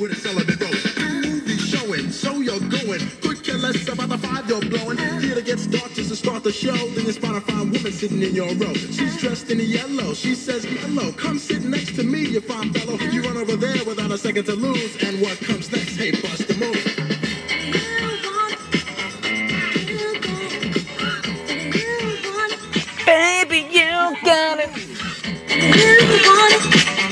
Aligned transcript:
with 0.00 0.12
a 0.12 0.14
celibate 0.14 0.58
roast. 0.58 0.98
Movie 0.98 1.58
showing, 1.58 2.10
so 2.10 2.40
you're 2.40 2.58
going. 2.58 3.00
Could 3.20 3.44
care 3.44 3.58
less 3.58 3.86
about 3.86 4.08
the 4.08 4.16
five 4.16 4.48
you're 4.48 4.60
blowing. 4.60 4.96
Theater 5.20 5.42
gets 5.42 5.66
dark 5.66 5.92
just 5.92 6.08
to 6.08 6.16
start 6.16 6.42
the 6.42 6.52
show. 6.52 6.74
Then 6.94 7.04
you 7.04 7.12
spot 7.12 7.36
a 7.36 7.40
fine 7.42 7.70
woman 7.70 7.92
sitting 7.92 8.22
in 8.22 8.34
your 8.34 8.52
row. 8.54 8.72
She's 8.72 9.20
dressed 9.20 9.50
in 9.50 9.60
yellow. 9.60 10.14
She 10.14 10.34
says, 10.34 10.64
hello, 10.64 11.12
come 11.12 11.38
sit 11.38 11.62
next 11.64 11.96
to 11.96 12.02
me, 12.02 12.26
you 12.26 12.40
fine 12.40 12.72
fellow. 12.72 12.96
You 12.98 13.22
run 13.22 13.36
over 13.36 13.56
there 13.56 13.84
without 13.84 14.10
a 14.10 14.16
second 14.16 14.44
to 14.46 14.54
lose. 14.54 14.96
And 15.04 15.20
what 15.20 15.38
comes 15.40 15.70
next? 15.70 15.96
Hey, 15.96 16.12
bust 16.12 16.48
the 16.48 16.54
move. 16.54 16.96
Baby, 23.04 23.68
you 23.70 24.16
got 24.24 24.60
it. 24.60 24.70
Ladies 25.50 26.26
look 26.26 26.62
pretty, 26.62 27.09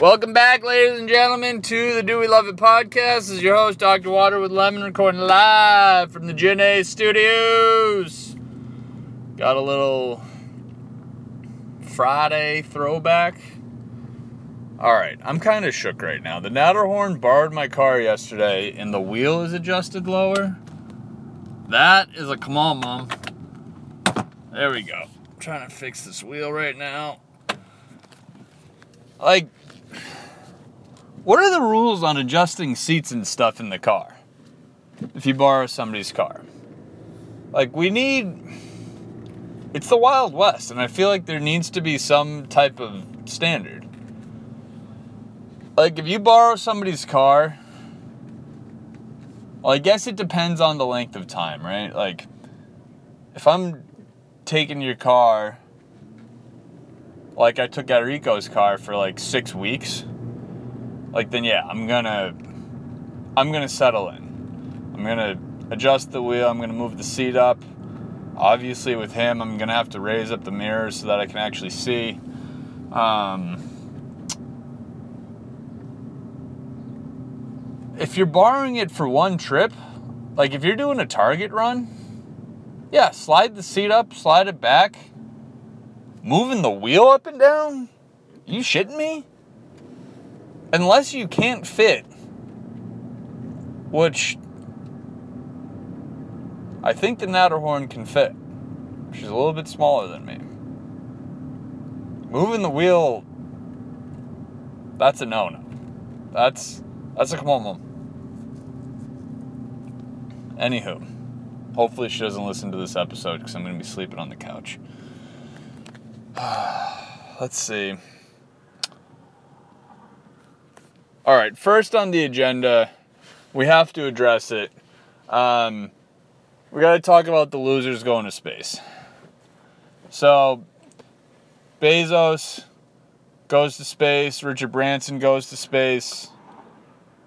Welcome 0.00 0.32
back, 0.32 0.64
ladies 0.64 0.98
and 0.98 1.08
gentlemen, 1.08 1.62
to 1.62 1.94
the 1.94 2.02
Do 2.02 2.18
We 2.18 2.26
Love 2.26 2.48
It 2.48 2.56
podcast. 2.56 3.18
This 3.18 3.30
is 3.30 3.40
your 3.42 3.54
host, 3.54 3.78
Dr. 3.78 4.10
Water 4.10 4.40
with 4.40 4.50
Lemon, 4.50 4.82
recording 4.82 5.20
live 5.20 6.10
from 6.10 6.26
the 6.26 6.32
Gen 6.32 6.58
A 6.58 6.82
studios. 6.82 8.34
Got 9.36 9.56
a 9.56 9.60
little 9.60 10.24
Friday 11.82 12.62
throwback. 12.62 13.40
All 14.80 14.94
right, 14.94 15.20
I'm 15.22 15.38
kind 15.38 15.64
of 15.64 15.72
shook 15.72 16.02
right 16.02 16.20
now. 16.20 16.40
The 16.40 16.48
Natterhorn 16.50 17.20
borrowed 17.20 17.52
my 17.52 17.68
car 17.68 18.00
yesterday, 18.00 18.72
and 18.72 18.92
the 18.92 19.00
wheel 19.00 19.42
is 19.42 19.52
adjusted 19.52 20.08
lower. 20.08 20.56
That 21.68 22.08
is 22.16 22.28
a 22.28 22.36
come 22.36 22.56
on, 22.56 22.80
mom. 22.80 23.08
There 24.58 24.72
we 24.72 24.82
go. 24.82 25.02
I'm 25.04 25.38
trying 25.38 25.68
to 25.68 25.72
fix 25.72 26.04
this 26.04 26.24
wheel 26.24 26.50
right 26.50 26.76
now. 26.76 27.20
Like, 29.20 29.48
what 31.22 31.38
are 31.38 31.52
the 31.52 31.60
rules 31.60 32.02
on 32.02 32.16
adjusting 32.16 32.74
seats 32.74 33.12
and 33.12 33.24
stuff 33.24 33.60
in 33.60 33.68
the 33.68 33.78
car? 33.78 34.16
If 35.14 35.26
you 35.26 35.34
borrow 35.34 35.66
somebody's 35.66 36.10
car, 36.10 36.40
like 37.52 37.76
we 37.76 37.88
need. 37.88 38.36
It's 39.74 39.88
the 39.88 39.96
Wild 39.96 40.34
West, 40.34 40.72
and 40.72 40.80
I 40.80 40.88
feel 40.88 41.08
like 41.08 41.26
there 41.26 41.38
needs 41.38 41.70
to 41.70 41.80
be 41.80 41.96
some 41.96 42.48
type 42.48 42.80
of 42.80 43.04
standard. 43.26 43.86
Like, 45.76 46.00
if 46.00 46.08
you 46.08 46.18
borrow 46.18 46.56
somebody's 46.56 47.04
car, 47.04 47.56
well, 49.62 49.74
I 49.74 49.78
guess 49.78 50.08
it 50.08 50.16
depends 50.16 50.60
on 50.60 50.78
the 50.78 50.86
length 50.86 51.14
of 51.14 51.28
time, 51.28 51.64
right? 51.64 51.94
Like, 51.94 52.26
if 53.36 53.46
I'm 53.46 53.87
taking 54.48 54.80
your 54.80 54.94
car, 54.94 55.58
like 57.36 57.58
I 57.58 57.66
took 57.66 57.90
Enrico's 57.90 58.48
car 58.48 58.78
for 58.78 58.96
like 58.96 59.18
six 59.18 59.54
weeks, 59.54 60.04
like 61.12 61.30
then 61.30 61.44
yeah, 61.44 61.62
I'm 61.64 61.86
gonna, 61.86 62.34
I'm 63.36 63.52
gonna 63.52 63.68
settle 63.68 64.08
in. 64.08 64.92
I'm 64.94 65.04
gonna 65.04 65.38
adjust 65.70 66.12
the 66.12 66.22
wheel. 66.22 66.48
I'm 66.48 66.58
gonna 66.58 66.72
move 66.72 66.96
the 66.96 67.04
seat 67.04 67.36
up. 67.36 67.62
Obviously, 68.36 68.96
with 68.96 69.12
him, 69.12 69.42
I'm 69.42 69.58
gonna 69.58 69.74
have 69.74 69.90
to 69.90 70.00
raise 70.00 70.32
up 70.32 70.44
the 70.44 70.50
mirrors 70.50 71.00
so 71.00 71.08
that 71.08 71.20
I 71.20 71.26
can 71.26 71.36
actually 71.36 71.70
see. 71.70 72.18
Um, 72.90 73.62
if 77.98 78.16
you're 78.16 78.26
borrowing 78.26 78.76
it 78.76 78.90
for 78.90 79.06
one 79.06 79.36
trip, 79.36 79.74
like 80.36 80.54
if 80.54 80.64
you're 80.64 80.76
doing 80.76 81.00
a 81.00 81.06
Target 81.06 81.52
run, 81.52 81.88
yeah, 82.90 83.10
slide 83.10 83.54
the 83.54 83.62
seat 83.62 83.90
up, 83.90 84.12
slide 84.14 84.48
it 84.48 84.60
back. 84.60 84.96
Moving 86.22 86.62
the 86.62 86.70
wheel 86.70 87.04
up 87.04 87.26
and 87.26 87.38
down? 87.38 87.88
You 88.46 88.60
shitting 88.60 88.96
me? 88.96 89.24
Unless 90.72 91.14
you 91.14 91.28
can't 91.28 91.66
fit, 91.66 92.04
which 93.90 94.38
I 96.82 96.92
think 96.92 97.18
the 97.18 97.26
Natterhorn 97.26 97.88
can 97.88 98.04
fit. 98.04 98.34
She's 99.12 99.28
a 99.28 99.34
little 99.34 99.52
bit 99.52 99.68
smaller 99.68 100.08
than 100.08 100.24
me. 100.24 100.38
Moving 102.30 102.62
the 102.62 102.68
wheel, 102.68 103.24
that's 104.98 105.20
a 105.22 105.26
no-no. 105.26 105.64
That's 106.32 106.82
that's 107.16 107.32
a 107.32 107.38
come 107.38 107.48
on, 107.48 107.62
mom. 107.62 107.80
Anywho, 110.58 111.17
hopefully 111.78 112.08
she 112.08 112.18
doesn't 112.18 112.44
listen 112.44 112.72
to 112.72 112.76
this 112.76 112.96
episode 112.96 113.38
because 113.38 113.54
I'm 113.54 113.62
going 113.62 113.74
to 113.74 113.78
be 113.78 113.88
sleeping 113.88 114.18
on 114.18 114.30
the 114.30 114.34
couch. 114.34 114.80
Let's 117.40 117.56
see. 117.56 117.94
All 121.24 121.36
right, 121.36 121.56
first 121.56 121.94
on 121.94 122.10
the 122.10 122.24
agenda, 122.24 122.90
we 123.52 123.66
have 123.66 123.92
to 123.92 124.06
address 124.06 124.50
it. 124.50 124.72
Um, 125.28 125.92
we 126.72 126.80
got 126.80 126.94
to 126.94 127.00
talk 127.00 127.28
about 127.28 127.52
the 127.52 127.58
losers 127.58 128.02
going 128.02 128.24
to 128.24 128.32
space. 128.32 128.80
So, 130.10 130.64
Bezos 131.80 132.64
goes 133.46 133.76
to 133.76 133.84
space, 133.84 134.42
Richard 134.42 134.72
Branson 134.72 135.20
goes 135.20 135.48
to 135.50 135.56
space. 135.56 136.26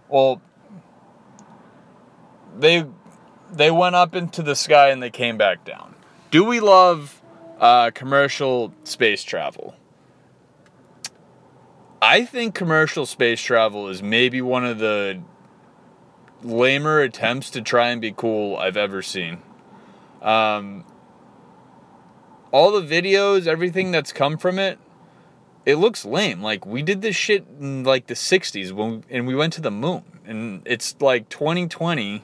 Well, 0.10 0.42
they 2.60 2.86
they 3.52 3.72
went 3.72 3.96
up 3.96 4.16
into 4.16 4.42
the 4.42 4.56
sky 4.56 4.90
and 4.90 5.02
they 5.02 5.10
came 5.10 5.38
back 5.38 5.66
down. 5.66 5.96
Do 6.30 6.44
we 6.44 6.60
love 6.60 7.22
uh, 7.60 7.92
commercial 7.92 8.74
space 8.84 9.24
travel? 9.24 9.76
I 12.02 12.26
think 12.26 12.56
commercial 12.56 13.06
space 13.06 13.42
travel 13.42 13.88
is 13.88 14.02
maybe 14.02 14.42
one 14.42 14.66
of 14.66 14.80
the 14.80 15.22
lamer 16.42 17.00
attempts 17.02 17.52
to 17.52 17.62
try 17.62 17.90
and 17.90 18.02
be 18.02 18.12
cool 18.12 18.58
I've 18.58 18.78
ever 18.78 19.02
seen. 19.02 19.40
Um, 20.22 20.86
all 22.52 22.72
the 22.72 22.82
videos, 22.82 23.46
everything 23.46 23.92
that's 23.92 24.12
come 24.12 24.38
from 24.38 24.58
it, 24.58 24.80
it 25.66 25.76
looks 25.76 26.04
lame. 26.04 26.42
Like 26.42 26.66
we 26.66 26.82
did 26.82 27.02
this 27.02 27.16
shit 27.16 27.46
in 27.60 27.84
like 27.84 28.08
the 28.08 28.16
60s 28.16 28.72
when 28.72 29.04
and 29.10 29.28
we 29.28 29.36
went 29.36 29.54
to 29.54 29.62
the 29.62 29.72
moon 29.72 30.04
and 30.26 30.62
it's 30.66 30.96
like 31.00 31.30
2020 31.30 32.24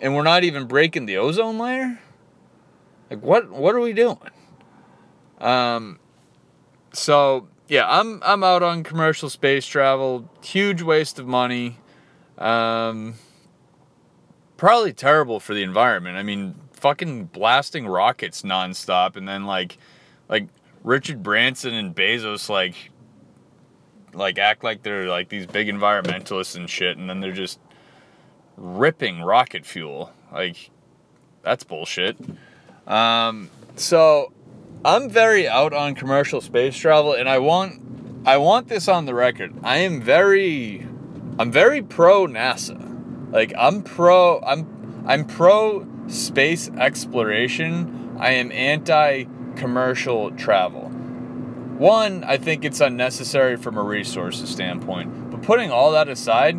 and 0.00 0.14
we're 0.14 0.22
not 0.22 0.44
even 0.44 0.66
breaking 0.66 1.06
the 1.06 1.16
ozone 1.16 1.58
layer? 1.58 2.00
Like 3.10 3.22
what 3.22 3.50
what 3.50 3.74
are 3.74 3.80
we 3.80 3.92
doing? 3.92 4.18
Um 5.40 5.98
so 6.92 7.48
yeah, 7.68 7.86
I'm 7.88 8.22
I'm 8.24 8.42
out 8.42 8.62
on 8.62 8.82
commercial 8.82 9.30
space 9.30 9.66
travel. 9.66 10.30
Huge 10.42 10.82
waste 10.82 11.18
of 11.18 11.26
money. 11.26 11.78
Um 12.36 13.14
probably 14.56 14.92
terrible 14.92 15.40
for 15.40 15.54
the 15.54 15.62
environment. 15.62 16.16
I 16.16 16.22
mean, 16.22 16.54
fucking 16.72 17.26
blasting 17.26 17.86
rockets 17.86 18.42
nonstop 18.42 19.16
and 19.16 19.28
then 19.28 19.46
like 19.46 19.78
like 20.28 20.48
Richard 20.84 21.22
Branson 21.22 21.74
and 21.74 21.94
Bezos 21.94 22.48
like 22.48 22.90
like 24.14 24.38
act 24.38 24.64
like 24.64 24.82
they're 24.82 25.08
like 25.08 25.28
these 25.28 25.46
big 25.46 25.68
environmentalists 25.68 26.56
and 26.56 26.68
shit 26.68 26.96
and 26.96 27.08
then 27.08 27.20
they're 27.20 27.32
just 27.32 27.58
ripping 28.58 29.22
rocket 29.22 29.64
fuel. 29.64 30.12
Like, 30.32 30.70
that's 31.42 31.64
bullshit. 31.64 32.18
Um, 32.86 33.50
so 33.76 34.32
I'm 34.84 35.08
very 35.08 35.48
out 35.48 35.72
on 35.72 35.94
commercial 35.94 36.40
space 36.40 36.76
travel, 36.76 37.12
and 37.12 37.28
I 37.28 37.38
want 37.38 37.82
I 38.26 38.36
want 38.36 38.68
this 38.68 38.88
on 38.88 39.06
the 39.06 39.14
record. 39.14 39.54
I 39.62 39.78
am 39.78 40.00
very 40.00 40.86
I'm 41.38 41.50
very 41.50 41.82
pro 41.82 42.26
NASA. 42.26 43.32
Like 43.32 43.52
I'm 43.56 43.82
pro 43.82 44.40
I'm 44.40 45.04
I'm 45.06 45.24
pro 45.26 45.86
space 46.08 46.68
exploration. 46.70 48.16
I 48.18 48.32
am 48.32 48.50
anti 48.52 49.24
commercial 49.56 50.30
travel. 50.32 50.88
One, 51.78 52.24
I 52.24 52.38
think 52.38 52.64
it's 52.64 52.80
unnecessary 52.80 53.56
from 53.56 53.78
a 53.78 53.82
resources 53.82 54.50
standpoint. 54.50 55.30
But 55.30 55.42
putting 55.42 55.70
all 55.70 55.92
that 55.92 56.08
aside, 56.08 56.56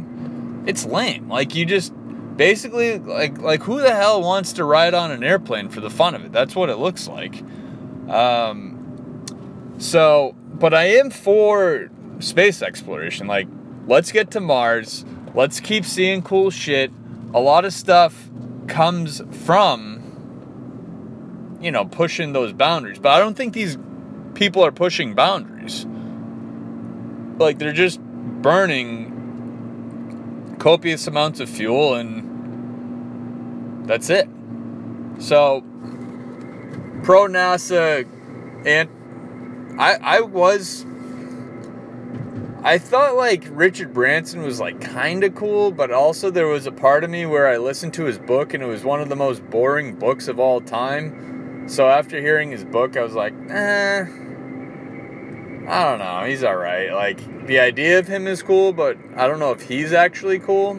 it's 0.66 0.86
lame. 0.86 1.30
Like 1.30 1.56
you 1.56 1.66
just 1.66 1.94
basically 2.36 3.00
like 3.00 3.38
like 3.40 3.64
who 3.64 3.82
the 3.82 3.94
hell 3.94 4.22
wants 4.22 4.54
to 4.54 4.64
ride 4.64 4.94
on 4.94 5.12
an 5.12 5.24
airplane 5.24 5.70
for 5.70 5.82
the 5.82 5.90
fun 5.90 6.16
of 6.16 6.26
it? 6.26 6.32
That's 6.32 6.56
what 6.56 6.70
it 6.70 6.78
looks 6.78 7.08
like. 7.08 7.44
Um, 8.10 9.76
so, 9.78 10.36
but 10.54 10.74
I 10.74 10.86
am 10.86 11.10
for 11.10 11.90
space 12.20 12.62
exploration. 12.62 13.28
Like, 13.28 13.48
let's 13.88 14.12
get 14.12 14.32
to 14.32 14.40
Mars. 14.40 15.06
Let's 15.36 15.60
keep 15.60 15.86
seeing 15.86 16.22
cool 16.22 16.50
shit. 16.50 16.92
A 17.34 17.40
lot 17.40 17.66
of 17.66 17.74
stuff 17.74 18.30
comes 18.68 19.22
from 19.46 20.06
you 21.62 21.72
know 21.72 21.86
pushing 21.86 22.34
those 22.34 22.54
boundaries, 22.54 23.00
but 23.00 23.12
I 23.12 23.20
don't 23.20 23.36
think 23.36 23.54
these 23.54 23.78
people 24.34 24.66
are 24.66 24.72
pushing 24.72 25.14
boundaries. 25.14 25.86
Like 27.38 27.60
they're 27.60 27.74
just 27.74 28.02
burning 28.02 29.09
copious 30.60 31.08
amounts 31.08 31.40
of 31.40 31.50
fuel 31.50 31.96
and 31.96 32.30
that's 33.90 34.10
it. 34.10 34.30
So, 35.18 35.62
pro 37.04 37.28
NASA, 37.28 38.06
and 38.66 38.90
I 39.80 39.96
I 39.96 40.22
was. 40.22 40.86
I 42.62 42.78
thought 42.78 43.16
like 43.16 43.46
Richard 43.50 43.94
Branson 43.94 44.44
was 44.44 44.60
like 44.60 44.82
kind 44.82 45.24
of 45.24 45.34
cool, 45.34 45.72
but 45.72 45.92
also 45.92 46.30
there 46.30 46.48
was 46.48 46.68
a 46.68 46.72
part 46.72 47.06
of 47.06 47.10
me 47.10 47.26
where 47.26 47.48
I 47.48 47.58
listened 47.58 47.94
to 47.96 48.04
his 48.04 48.20
book 48.20 48.54
and 48.54 48.62
it 48.62 48.66
was 48.66 48.84
one 48.84 49.02
of 49.02 49.08
the 49.08 49.16
most 49.16 49.50
boring 49.50 49.96
books 49.96 50.28
of 50.28 50.40
all 50.40 50.60
time. 50.60 51.66
So 51.70 51.88
after 51.88 52.20
hearing 52.20 52.52
his 52.52 52.66
book, 52.66 52.98
I 52.98 53.02
was 53.02 53.14
like, 53.14 53.34
eh, 53.50 54.06
I 55.70 55.84
don't 55.84 56.00
know. 56.00 56.24
He's 56.24 56.44
all 56.44 56.56
right. 56.56 56.92
Like 56.92 57.46
the 57.46 57.60
idea 57.60 58.00
of 58.00 58.08
him 58.08 58.26
is 58.26 58.42
cool, 58.42 58.74
but 58.74 58.98
I 59.16 59.28
don't 59.28 59.38
know 59.38 59.52
if 59.52 59.62
he's 59.62 59.94
actually 59.94 60.40
cool. 60.40 60.72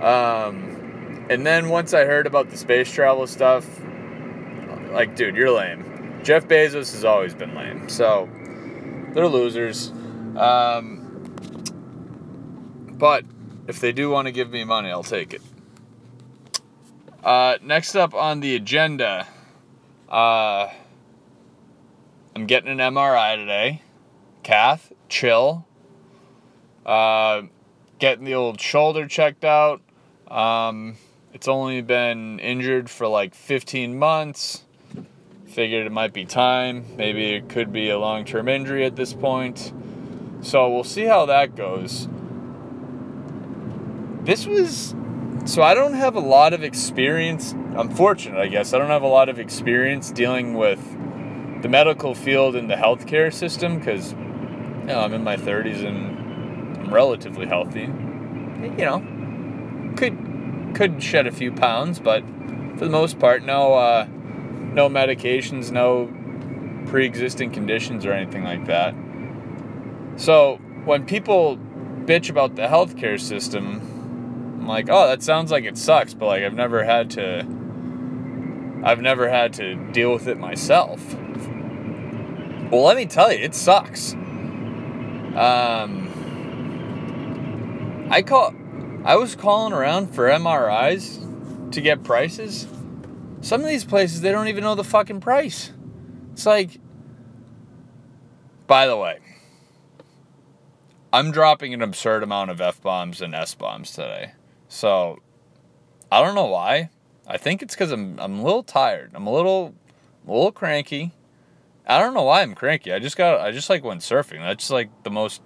Um, 0.00 1.26
and 1.28 1.44
then 1.44 1.68
once 1.68 1.92
I 1.92 2.04
heard 2.04 2.28
about 2.28 2.50
the 2.50 2.56
space 2.56 2.90
travel 2.90 3.26
stuff, 3.26 3.66
like, 4.92 5.16
dude, 5.16 5.34
you're 5.34 5.50
lame. 5.50 6.20
Jeff 6.22 6.46
Bezos 6.46 6.92
has 6.92 7.04
always 7.04 7.34
been 7.34 7.54
lame. 7.56 7.88
So 7.88 8.28
they're 9.12 9.26
losers. 9.26 9.90
Um, 10.36 10.98
but 12.92 13.24
if 13.66 13.80
they 13.80 13.90
do 13.90 14.08
want 14.08 14.26
to 14.26 14.32
give 14.32 14.50
me 14.50 14.62
money, 14.62 14.90
I'll 14.90 15.02
take 15.02 15.34
it. 15.34 15.42
Uh, 17.24 17.58
next 17.60 17.96
up 17.96 18.14
on 18.14 18.38
the 18.38 18.54
agenda, 18.54 19.26
uh, 20.08 20.68
I'm 22.40 22.46
getting 22.46 22.70
an 22.70 22.78
MRI 22.78 23.36
today. 23.36 23.82
Cath, 24.42 24.94
chill. 25.10 25.66
Uh, 26.86 27.42
getting 27.98 28.24
the 28.24 28.34
old 28.34 28.58
shoulder 28.58 29.06
checked 29.06 29.44
out. 29.44 29.82
Um, 30.26 30.96
it's 31.34 31.48
only 31.48 31.82
been 31.82 32.38
injured 32.38 32.88
for 32.88 33.06
like 33.08 33.34
15 33.34 33.98
months. 33.98 34.64
Figured 35.48 35.84
it 35.84 35.92
might 35.92 36.14
be 36.14 36.24
time. 36.24 36.86
Maybe 36.96 37.34
it 37.34 37.50
could 37.50 37.74
be 37.74 37.90
a 37.90 37.98
long 37.98 38.24
term 38.24 38.48
injury 38.48 38.86
at 38.86 38.96
this 38.96 39.12
point. 39.12 39.70
So 40.40 40.70
we'll 40.70 40.82
see 40.82 41.04
how 41.04 41.26
that 41.26 41.56
goes. 41.56 42.08
This 44.24 44.46
was. 44.46 44.94
So 45.44 45.60
I 45.60 45.74
don't 45.74 45.92
have 45.92 46.14
a 46.14 46.20
lot 46.20 46.54
of 46.54 46.64
experience. 46.64 47.52
I'm 47.76 47.90
fortunate, 47.90 48.40
I 48.40 48.46
guess. 48.46 48.72
I 48.72 48.78
don't 48.78 48.88
have 48.88 49.02
a 49.02 49.08
lot 49.08 49.28
of 49.28 49.38
experience 49.38 50.10
dealing 50.10 50.54
with 50.54 50.80
the 51.62 51.68
medical 51.68 52.14
field 52.14 52.56
and 52.56 52.70
the 52.70 52.74
healthcare 52.74 53.32
system 53.32 53.78
because, 53.78 54.12
you 54.12 54.86
know, 54.86 55.00
I'm 55.00 55.12
in 55.12 55.22
my 55.22 55.36
30s 55.36 55.84
and 55.84 56.78
I'm 56.78 56.92
relatively 56.94 57.46
healthy. 57.46 57.82
You 57.82 58.84
know, 58.84 59.94
could 59.96 60.74
could 60.74 61.02
shed 61.02 61.26
a 61.26 61.32
few 61.32 61.52
pounds, 61.52 61.98
but 61.98 62.22
for 62.76 62.84
the 62.84 62.90
most 62.90 63.18
part, 63.18 63.44
no 63.44 63.74
uh, 63.74 64.06
no 64.10 64.88
medications, 64.88 65.70
no 65.70 66.10
pre-existing 66.86 67.50
conditions 67.50 68.04
or 68.04 68.12
anything 68.12 68.44
like 68.44 68.66
that. 68.66 68.94
So 70.16 70.56
when 70.84 71.06
people 71.06 71.58
bitch 72.04 72.30
about 72.30 72.56
the 72.56 72.62
healthcare 72.62 73.20
system, 73.20 73.80
I'm 74.60 74.66
like, 74.66 74.88
oh, 74.90 75.08
that 75.08 75.22
sounds 75.22 75.50
like 75.50 75.64
it 75.64 75.78
sucks, 75.78 76.14
but 76.14 76.26
like 76.26 76.42
I've 76.42 76.54
never 76.54 76.84
had 76.84 77.10
to 77.10 77.46
I've 78.82 79.00
never 79.00 79.28
had 79.28 79.52
to 79.54 79.74
deal 79.92 80.12
with 80.12 80.26
it 80.26 80.38
myself. 80.38 81.00
Well, 82.70 82.84
let 82.84 82.96
me 82.96 83.06
tell 83.06 83.32
you, 83.32 83.38
it 83.38 83.54
sucks. 83.54 84.12
Um 85.34 86.08
I 88.10 88.22
call 88.22 88.54
I 89.04 89.16
was 89.16 89.34
calling 89.34 89.72
around 89.72 90.14
for 90.14 90.28
MRIs 90.28 91.72
to 91.72 91.80
get 91.80 92.02
prices. 92.04 92.66
Some 93.40 93.62
of 93.62 93.66
these 93.66 93.84
places 93.84 94.20
they 94.20 94.30
don't 94.30 94.48
even 94.48 94.62
know 94.62 94.74
the 94.74 94.84
fucking 94.84 95.20
price. 95.20 95.72
It's 96.32 96.46
like 96.46 96.78
by 98.66 98.86
the 98.86 98.96
way, 98.96 99.18
I'm 101.12 101.32
dropping 101.32 101.74
an 101.74 101.82
absurd 101.82 102.22
amount 102.22 102.50
of 102.50 102.60
F 102.60 102.80
bombs 102.80 103.20
and 103.20 103.34
S 103.34 103.54
bombs 103.54 103.90
today. 103.92 104.32
So 104.68 105.18
I 106.12 106.22
don't 106.22 106.36
know 106.36 106.46
why. 106.46 106.90
I 107.26 107.36
think 107.36 107.62
it's 107.62 107.74
because 107.74 107.90
I'm 107.90 108.18
I'm 108.20 108.38
a 108.38 108.42
little 108.44 108.62
tired. 108.62 109.10
I'm 109.14 109.26
a 109.26 109.32
little 109.32 109.74
a 110.26 110.32
little 110.32 110.52
cranky. 110.52 111.12
I 111.90 111.98
don't 111.98 112.14
know 112.14 112.22
why 112.22 112.42
I'm 112.42 112.54
cranky. 112.54 112.92
I 112.92 112.98
just 112.98 113.16
got 113.16 113.40
I 113.40 113.50
just 113.50 113.68
like 113.68 113.84
went 113.84 114.00
surfing. 114.00 114.40
That's 114.40 114.64
just 114.64 114.70
like 114.70 114.90
the 115.02 115.10
most 115.10 115.42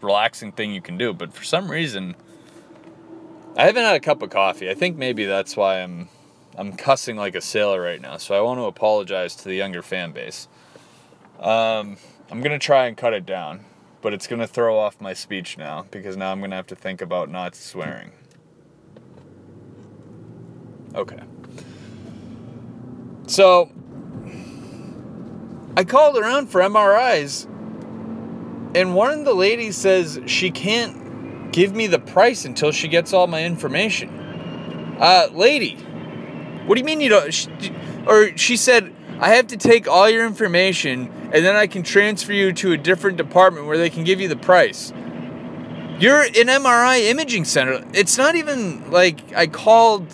relaxing 0.00 0.52
thing 0.52 0.72
you 0.72 0.80
can 0.80 0.96
do. 0.96 1.12
But 1.12 1.32
for 1.32 1.44
some 1.44 1.70
reason 1.70 2.16
I 3.56 3.66
haven't 3.66 3.82
had 3.82 3.96
a 3.96 4.00
cup 4.00 4.22
of 4.22 4.30
coffee. 4.30 4.70
I 4.70 4.74
think 4.74 4.96
maybe 4.96 5.24
that's 5.24 5.56
why 5.56 5.82
I'm 5.82 6.08
I'm 6.56 6.72
cussing 6.72 7.16
like 7.16 7.34
a 7.34 7.40
sailor 7.40 7.80
right 7.80 8.00
now. 8.00 8.16
So 8.16 8.34
I 8.34 8.40
want 8.40 8.58
to 8.58 8.64
apologize 8.64 9.36
to 9.36 9.44
the 9.44 9.54
younger 9.54 9.82
fan 9.82 10.12
base. 10.12 10.48
Um, 11.38 11.96
I'm 12.30 12.40
gonna 12.42 12.58
try 12.58 12.86
and 12.86 12.96
cut 12.96 13.12
it 13.12 13.26
down 13.26 13.64
but 14.02 14.14
it's 14.14 14.26
going 14.26 14.40
to 14.40 14.46
throw 14.46 14.78
off 14.78 15.00
my 15.00 15.12
speech 15.12 15.58
now 15.58 15.86
because 15.90 16.16
now 16.16 16.32
I'm 16.32 16.38
going 16.38 16.50
to 16.50 16.56
have 16.56 16.66
to 16.68 16.76
think 16.76 17.00
about 17.00 17.30
not 17.30 17.54
swearing. 17.54 18.12
Okay. 20.94 21.20
So, 23.26 23.70
I 25.76 25.84
called 25.84 26.16
around 26.16 26.48
for 26.48 26.60
MRIs, 26.60 27.46
and 28.74 28.94
one 28.94 29.18
of 29.18 29.24
the 29.24 29.34
ladies 29.34 29.76
says 29.76 30.20
she 30.26 30.50
can't 30.50 31.52
give 31.52 31.74
me 31.74 31.86
the 31.86 31.98
price 31.98 32.44
until 32.44 32.72
she 32.72 32.88
gets 32.88 33.12
all 33.12 33.26
my 33.26 33.44
information. 33.44 34.96
Uh, 35.00 35.28
lady, 35.32 35.76
what 36.66 36.74
do 36.74 36.80
you 36.80 36.84
mean 36.84 37.00
you 37.00 37.08
don't? 37.08 37.32
She, 37.32 37.48
or 38.06 38.36
she 38.36 38.56
said, 38.56 38.94
I 39.18 39.30
have 39.30 39.48
to 39.48 39.56
take 39.56 39.88
all 39.88 40.08
your 40.08 40.26
information 40.26 41.10
and 41.32 41.44
then 41.44 41.56
I 41.56 41.66
can 41.66 41.82
transfer 41.82 42.32
you 42.32 42.52
to 42.54 42.72
a 42.72 42.76
different 42.76 43.16
department 43.16 43.66
where 43.66 43.78
they 43.78 43.90
can 43.90 44.04
give 44.04 44.20
you 44.20 44.28
the 44.28 44.36
price. 44.36 44.92
You're 45.98 46.22
an 46.22 46.32
MRI 46.32 47.10
imaging 47.10 47.44
center. 47.44 47.84
It's 47.92 48.16
not 48.16 48.34
even 48.34 48.90
like 48.90 49.32
I 49.34 49.46
called, 49.46 50.06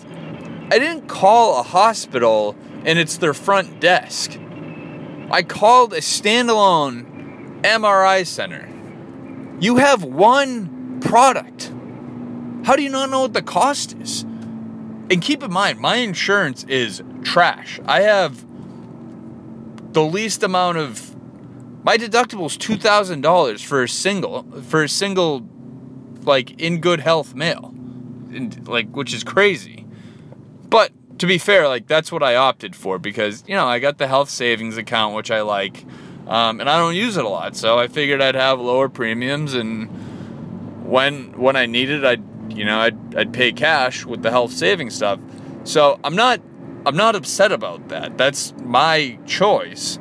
I 0.71 0.79
didn't 0.79 1.07
call 1.07 1.59
a 1.59 1.63
hospital 1.63 2.55
and 2.85 2.99
it's 2.99 3.17
their 3.17 3.33
front 3.33 3.79
desk. 3.79 4.37
I 5.29 5.43
called 5.43 5.93
a 5.93 5.99
standalone 5.99 7.61
MRI 7.61 8.25
center. 8.25 8.67
You 9.59 9.77
have 9.77 10.03
one 10.03 10.99
product. 11.01 11.71
How 12.63 12.75
do 12.75 12.83
you 12.83 12.89
not 12.89 13.09
know 13.09 13.21
what 13.21 13.33
the 13.33 13.41
cost 13.41 13.97
is? 13.97 14.21
And 15.09 15.21
keep 15.21 15.43
in 15.43 15.51
mind, 15.51 15.79
my 15.79 15.97
insurance 15.97 16.63
is 16.65 17.03
trash. 17.23 17.79
I 17.85 18.01
have 18.01 18.45
the 19.93 20.03
least 20.03 20.43
amount 20.43 20.77
of 20.77 21.15
my 21.83 21.97
deductible 21.97 22.45
is 22.45 22.57
two 22.57 22.77
thousand 22.77 23.21
dollars 23.21 23.61
for 23.61 23.83
a 23.83 23.89
single 23.89 24.43
for 24.63 24.83
a 24.83 24.89
single 24.89 25.47
like 26.23 26.59
in 26.61 26.79
good 26.81 26.99
health 26.99 27.35
male, 27.35 27.73
and, 28.33 28.67
like 28.67 28.95
which 28.95 29.13
is 29.13 29.23
crazy. 29.23 29.76
To 31.17 31.25
be 31.25 31.37
fair, 31.37 31.67
like 31.67 31.87
that's 31.87 32.11
what 32.11 32.21
I 32.21 32.35
opted 32.35 32.75
for 32.75 32.99
because 32.99 33.43
you 33.47 33.55
know 33.55 33.65
I 33.65 33.79
got 33.79 33.97
the 33.97 34.07
health 34.07 34.29
savings 34.29 34.77
account 34.77 35.15
which 35.15 35.31
I 35.31 35.41
like, 35.41 35.83
um, 36.27 36.59
and 36.59 36.69
I 36.69 36.77
don't 36.77 36.95
use 36.95 37.17
it 37.17 37.25
a 37.25 37.29
lot, 37.29 37.55
so 37.55 37.79
I 37.79 37.87
figured 37.87 38.21
I'd 38.21 38.35
have 38.35 38.59
lower 38.59 38.87
premiums 38.89 39.53
and 39.53 39.89
when 40.87 41.37
when 41.37 41.55
I 41.55 41.65
needed, 41.65 42.05
I'd 42.05 42.23
you 42.51 42.65
know 42.65 42.79
I'd 42.79 43.15
I'd 43.15 43.33
pay 43.33 43.51
cash 43.51 44.05
with 44.05 44.23
the 44.23 44.31
health 44.31 44.51
savings 44.51 44.95
stuff. 44.95 45.19
So 45.63 45.99
I'm 46.03 46.15
not 46.15 46.39
I'm 46.85 46.95
not 46.95 47.15
upset 47.15 47.51
about 47.51 47.89
that. 47.89 48.17
That's 48.17 48.53
my 48.63 49.19
choice. 49.25 49.99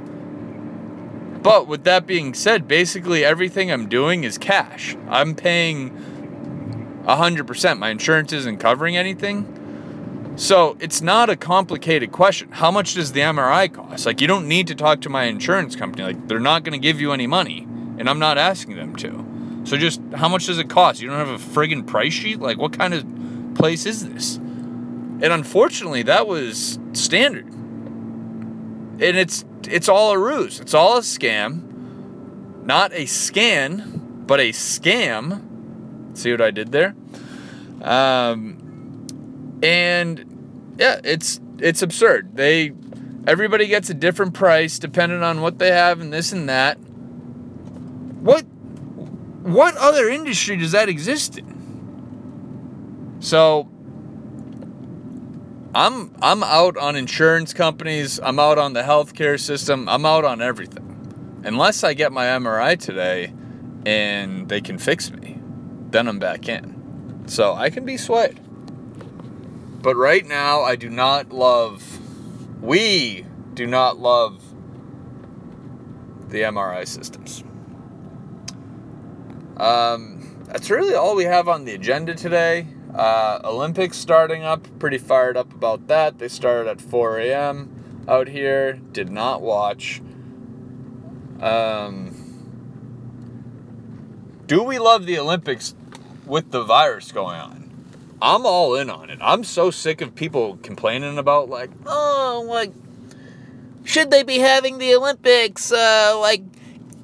But 1.43 1.67
with 1.67 1.85
that 1.85 2.07
being 2.07 2.35
said, 2.35 2.67
basically 2.67 3.25
everything 3.25 3.71
I'm 3.71 3.89
doing 3.89 4.25
is 4.25 4.39
cash. 4.39 4.97
I'm 5.09 5.35
paying 5.35 5.91
100%. 7.05 7.79
My 7.79 7.91
insurance 7.91 8.33
isn't 8.33 8.59
covering 8.59 8.97
anything. 8.97 9.56
So 10.37 10.77
it's 10.81 11.01
not 11.01 11.31
a 11.31 11.37
complicated 11.37 12.13
question. 12.13 12.53
How 12.53 12.71
much 12.71 12.93
does 12.93 13.13
the 13.13 13.21
MRI 13.21 13.73
cost? 13.73 14.05
Like, 14.05 14.21
you 14.21 14.27
don't 14.27 14.47
need 14.47 14.67
to 14.67 14.75
talk 14.75 15.01
to 15.01 15.09
my 15.09 15.25
insurance 15.25 15.75
company. 15.75 16.05
Like, 16.05 16.29
they're 16.29 16.39
not 16.39 16.63
going 16.63 16.79
to 16.79 16.79
give 16.79 17.01
you 17.01 17.13
any 17.13 17.27
money, 17.27 17.67
and 17.99 18.09
I'm 18.09 18.19
not 18.19 18.37
asking 18.37 18.77
them 18.77 18.95
to. 18.97 19.25
So 19.65 19.79
just 19.79 20.01
how 20.15 20.29
much 20.29 20.47
does 20.47 20.59
it 20.59 20.69
cost? 20.69 21.01
You 21.01 21.09
don't 21.09 21.19
have 21.19 21.29
a 21.29 21.43
friggin' 21.43 21.87
price 21.87 22.13
sheet? 22.13 22.39
Like, 22.39 22.59
what 22.59 22.77
kind 22.77 22.93
of 22.93 23.07
place 23.55 23.87
is 23.87 24.07
this? 24.07 24.37
And 24.37 25.25
unfortunately, 25.25 26.03
that 26.03 26.29
was 26.29 26.79
standard. 26.93 27.47
And 27.47 29.03
it's 29.03 29.45
it's 29.67 29.89
all 29.89 30.13
a 30.13 30.19
ruse. 30.19 30.61
It's 30.61 30.75
all 30.75 30.99
a 30.99 31.01
scam. 31.01 31.63
Not 32.65 32.93
a 32.93 33.07
scan, 33.07 34.25
but 34.27 34.39
a 34.39 34.51
scam. 34.51 36.17
See 36.17 36.31
what 36.31 36.43
I 36.43 36.51
did 36.51 36.73
there? 36.73 36.95
Um, 37.83 38.66
and 39.63 40.75
yeah, 40.79 41.01
it's 41.05 41.41
it's 41.59 41.83
absurd. 41.83 42.37
They 42.37 42.73
everybody 43.27 43.67
gets 43.67 43.91
a 43.91 43.95
different 43.95 44.35
price 44.35 44.79
depending 44.79 45.23
on 45.23 45.41
what 45.41 45.59
they 45.59 45.71
have 45.73 46.01
and 46.01 46.13
this 46.13 46.33
and 46.33 46.49
that. 46.49 46.79
What 48.21 48.43
what 49.43 49.77
other 49.77 50.09
industry 50.09 50.57
does 50.57 50.73
that 50.73 50.89
exist 50.89 51.39
in? 51.39 53.17
So 53.21 53.69
I'm 55.75 56.15
I'm 56.23 56.43
out 56.43 56.77
on 56.77 56.97
insurance 56.97 57.53
companies. 57.53 58.19
I'm 58.23 58.39
out 58.39 58.59
on 58.59 58.73
the 58.73 58.83
healthcare 58.83 59.39
system. 59.39 59.89
I'm 59.89 60.07
out 60.07 60.25
on 60.25 60.41
everything. 60.41 61.41
Unless 61.45 61.85
I 61.85 61.95
get 61.95 62.13
my 62.13 62.25
MRI 62.25 62.79
today 62.79 63.33
and 63.85 64.49
they 64.49 64.61
can 64.61 64.79
fix 64.79 65.11
me, 65.11 65.39
then 65.91 66.09
I'm 66.09 66.19
back 66.19 66.49
in. 66.49 67.25
So 67.27 67.55
I 67.55 67.71
can 67.71 67.85
be 67.85 67.97
swayed. 67.97 68.41
But 69.87 69.95
right 69.95 70.27
now, 70.27 70.63
I 70.63 70.75
do 70.75 70.91
not 70.91 71.31
love. 71.31 72.01
We 72.61 73.25
do 73.55 73.69
not 73.69 74.01
love 74.01 74.43
the 76.29 76.41
MRI 76.41 76.89
systems. 76.89 77.45
Um, 79.57 80.43
that's 80.47 80.71
really 80.71 80.95
all 80.95 81.15
we 81.15 81.23
have 81.23 81.47
on 81.47 81.67
the 81.67 81.75
agenda 81.75 82.17
today. 82.17 82.67
Uh, 82.97 83.39
Olympics 83.45 83.97
starting 83.97 84.43
up, 84.43 84.67
pretty 84.81 84.99
fired 84.99 85.37
up 85.37 85.53
about 85.55 85.87
that. 85.87 86.19
They 86.19 86.27
started 86.27 86.69
at 86.69 86.81
4 86.81 87.21
a.m. 87.21 88.05
out 88.09 88.27
here. 88.27 88.81
Did 88.91 89.09
not 89.09 89.41
watch. 89.41 90.03
Um, 91.39 92.13
do 94.49 94.65
we 94.65 94.81
love 94.81 95.07
the 95.07 95.17
Olympics 95.21 95.77
with 96.27 96.51
the 96.51 96.65
virus 96.65 97.13
going 97.13 97.39
on? 97.39 97.66
I'm 98.27 98.45
all 98.45 98.75
in 98.75 98.91
on 98.91 99.09
it. 99.09 99.21
I'm 99.23 99.45
so 99.45 99.71
sick 99.71 100.01
of 100.01 100.17
people 100.17 100.59
complaining 100.61 101.17
about 101.17 101.49
like, 101.49 101.71
oh, 101.87 102.45
like, 102.49 102.73
should 103.85 104.11
they 104.11 104.25
be 104.25 104.41
having 104.41 104.79
the 104.79 104.97
Olympics? 104.97 105.71
Uh, 105.71 106.19
like, 106.19 106.43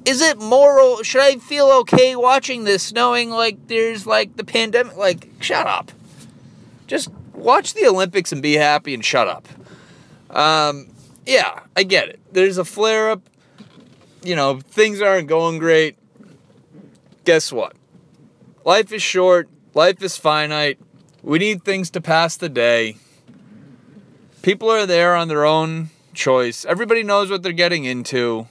is 0.03 0.21
it 0.21 0.37
moral? 0.37 1.01
Should 1.01 1.21
I 1.21 1.37
feel 1.37 1.71
okay 1.81 2.17
watching 2.17 2.65
this, 2.65 2.91
knowing 2.91 3.29
like 3.29 3.67
there's 3.67 4.05
like 4.05 4.35
the 4.35 4.43
pandemic? 4.43 4.97
Like, 4.97 5.29
shut 5.39 5.65
up. 5.65 5.93
Just 6.87 7.09
watch 7.33 7.73
the 7.73 7.87
Olympics 7.87 8.33
and 8.33 8.41
be 8.41 8.55
happy 8.55 8.93
and 8.93 9.03
shut 9.03 9.29
up. 9.29 9.47
Um, 10.29 10.89
yeah, 11.25 11.61
I 11.77 11.83
get 11.83 12.09
it. 12.09 12.19
There's 12.33 12.57
a 12.57 12.65
flare 12.65 13.11
up. 13.11 13.21
You 14.23 14.35
know, 14.35 14.59
things 14.59 15.01
aren't 15.01 15.29
going 15.29 15.57
great. 15.57 15.95
Guess 17.23 17.53
what? 17.53 17.77
Life 18.65 18.91
is 18.91 19.01
short. 19.01 19.47
Life 19.73 20.03
is 20.03 20.17
finite. 20.17 20.79
We 21.23 21.39
need 21.39 21.63
things 21.63 21.89
to 21.91 22.01
pass 22.01 22.35
the 22.35 22.49
day. 22.49 22.97
People 24.41 24.69
are 24.69 24.85
there 24.85 25.15
on 25.15 25.29
their 25.29 25.45
own 25.45 25.89
choice. 26.13 26.65
Everybody 26.65 27.01
knows 27.01 27.31
what 27.31 27.43
they're 27.43 27.53
getting 27.53 27.85
into. 27.85 28.47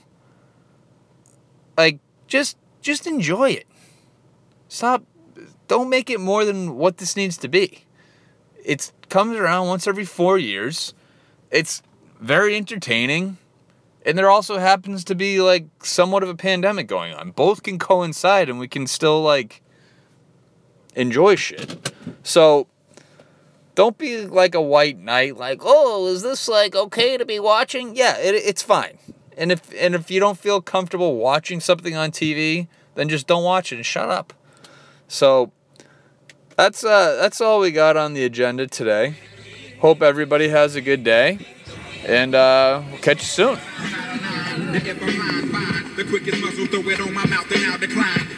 Like 1.77 1.99
just 2.27 2.57
just 2.81 3.05
enjoy 3.05 3.51
it. 3.51 3.67
Stop 4.67 5.03
don't 5.67 5.89
make 5.89 6.09
it 6.09 6.19
more 6.19 6.45
than 6.45 6.75
what 6.75 6.97
this 6.97 7.15
needs 7.15 7.37
to 7.37 7.47
be. 7.47 7.85
It 8.65 8.91
comes 9.09 9.37
around 9.37 9.67
once 9.67 9.87
every 9.87 10.05
4 10.05 10.37
years. 10.37 10.93
It's 11.51 11.83
very 12.19 12.55
entertaining. 12.55 13.37
And 14.05 14.17
there 14.17 14.29
also 14.29 14.57
happens 14.57 15.03
to 15.05 15.15
be 15.15 15.41
like 15.41 15.65
somewhat 15.83 16.23
of 16.23 16.29
a 16.29 16.35
pandemic 16.35 16.87
going 16.87 17.13
on. 17.13 17.31
Both 17.31 17.63
can 17.63 17.79
coincide 17.79 18.49
and 18.49 18.59
we 18.59 18.67
can 18.67 18.87
still 18.87 19.21
like 19.21 19.61
enjoy 20.95 21.35
shit. 21.35 21.91
So 22.23 22.67
don't 23.75 23.97
be 23.97 24.25
like 24.25 24.55
a 24.55 24.61
white 24.61 24.99
knight, 24.99 25.37
like, 25.37 25.59
oh, 25.61 26.07
is 26.07 26.21
this 26.21 26.47
like 26.47 26.75
okay 26.75 27.17
to 27.17 27.25
be 27.25 27.39
watching? 27.39 27.95
Yeah, 27.95 28.17
it, 28.17 28.35
it's 28.35 28.61
fine. 28.61 28.97
And 29.35 29.51
if 29.51 29.73
and 29.79 29.95
if 29.95 30.11
you 30.11 30.19
don't 30.19 30.37
feel 30.37 30.61
comfortable 30.61 31.15
watching 31.15 31.59
something 31.59 31.95
on 31.95 32.11
TV, 32.11 32.67
then 32.95 33.09
just 33.09 33.27
don't 33.27 33.43
watch 33.43 33.71
it 33.71 33.77
and 33.77 33.85
shut 33.85 34.09
up. 34.09 34.33
So 35.07 35.51
that's 36.55 36.83
uh 36.83 37.17
that's 37.19 37.41
all 37.41 37.59
we 37.59 37.71
got 37.71 37.97
on 37.97 38.13
the 38.13 38.23
agenda 38.23 38.67
today. 38.67 39.15
Hope 39.79 40.01
everybody 40.01 40.47
has 40.49 40.75
a 40.75 40.81
good 40.81 41.03
day, 41.03 41.39
and 42.05 42.33
uh, 42.35 42.81
we'll 42.89 43.01
catch 43.01 43.17
you 43.17 43.25
soon. 43.25 43.59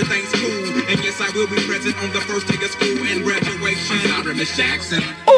everything's 0.00 0.32
cool. 0.32 0.82
And 0.90 1.02
yes, 1.02 1.20
I 1.20 1.30
will 1.34 1.48
be 1.48 1.56
present 1.66 1.96
on 2.02 2.12
the 2.12 2.20
first 2.20 2.46
day 2.46 2.64
of 2.64 2.70
school 2.70 3.06
and 3.06 3.24
graduation. 3.24 3.96
I'm 3.96 4.22
sorry, 4.22 4.34
Miss 4.34 4.56
Jackson. 4.56 5.02
Ooh. 5.28 5.37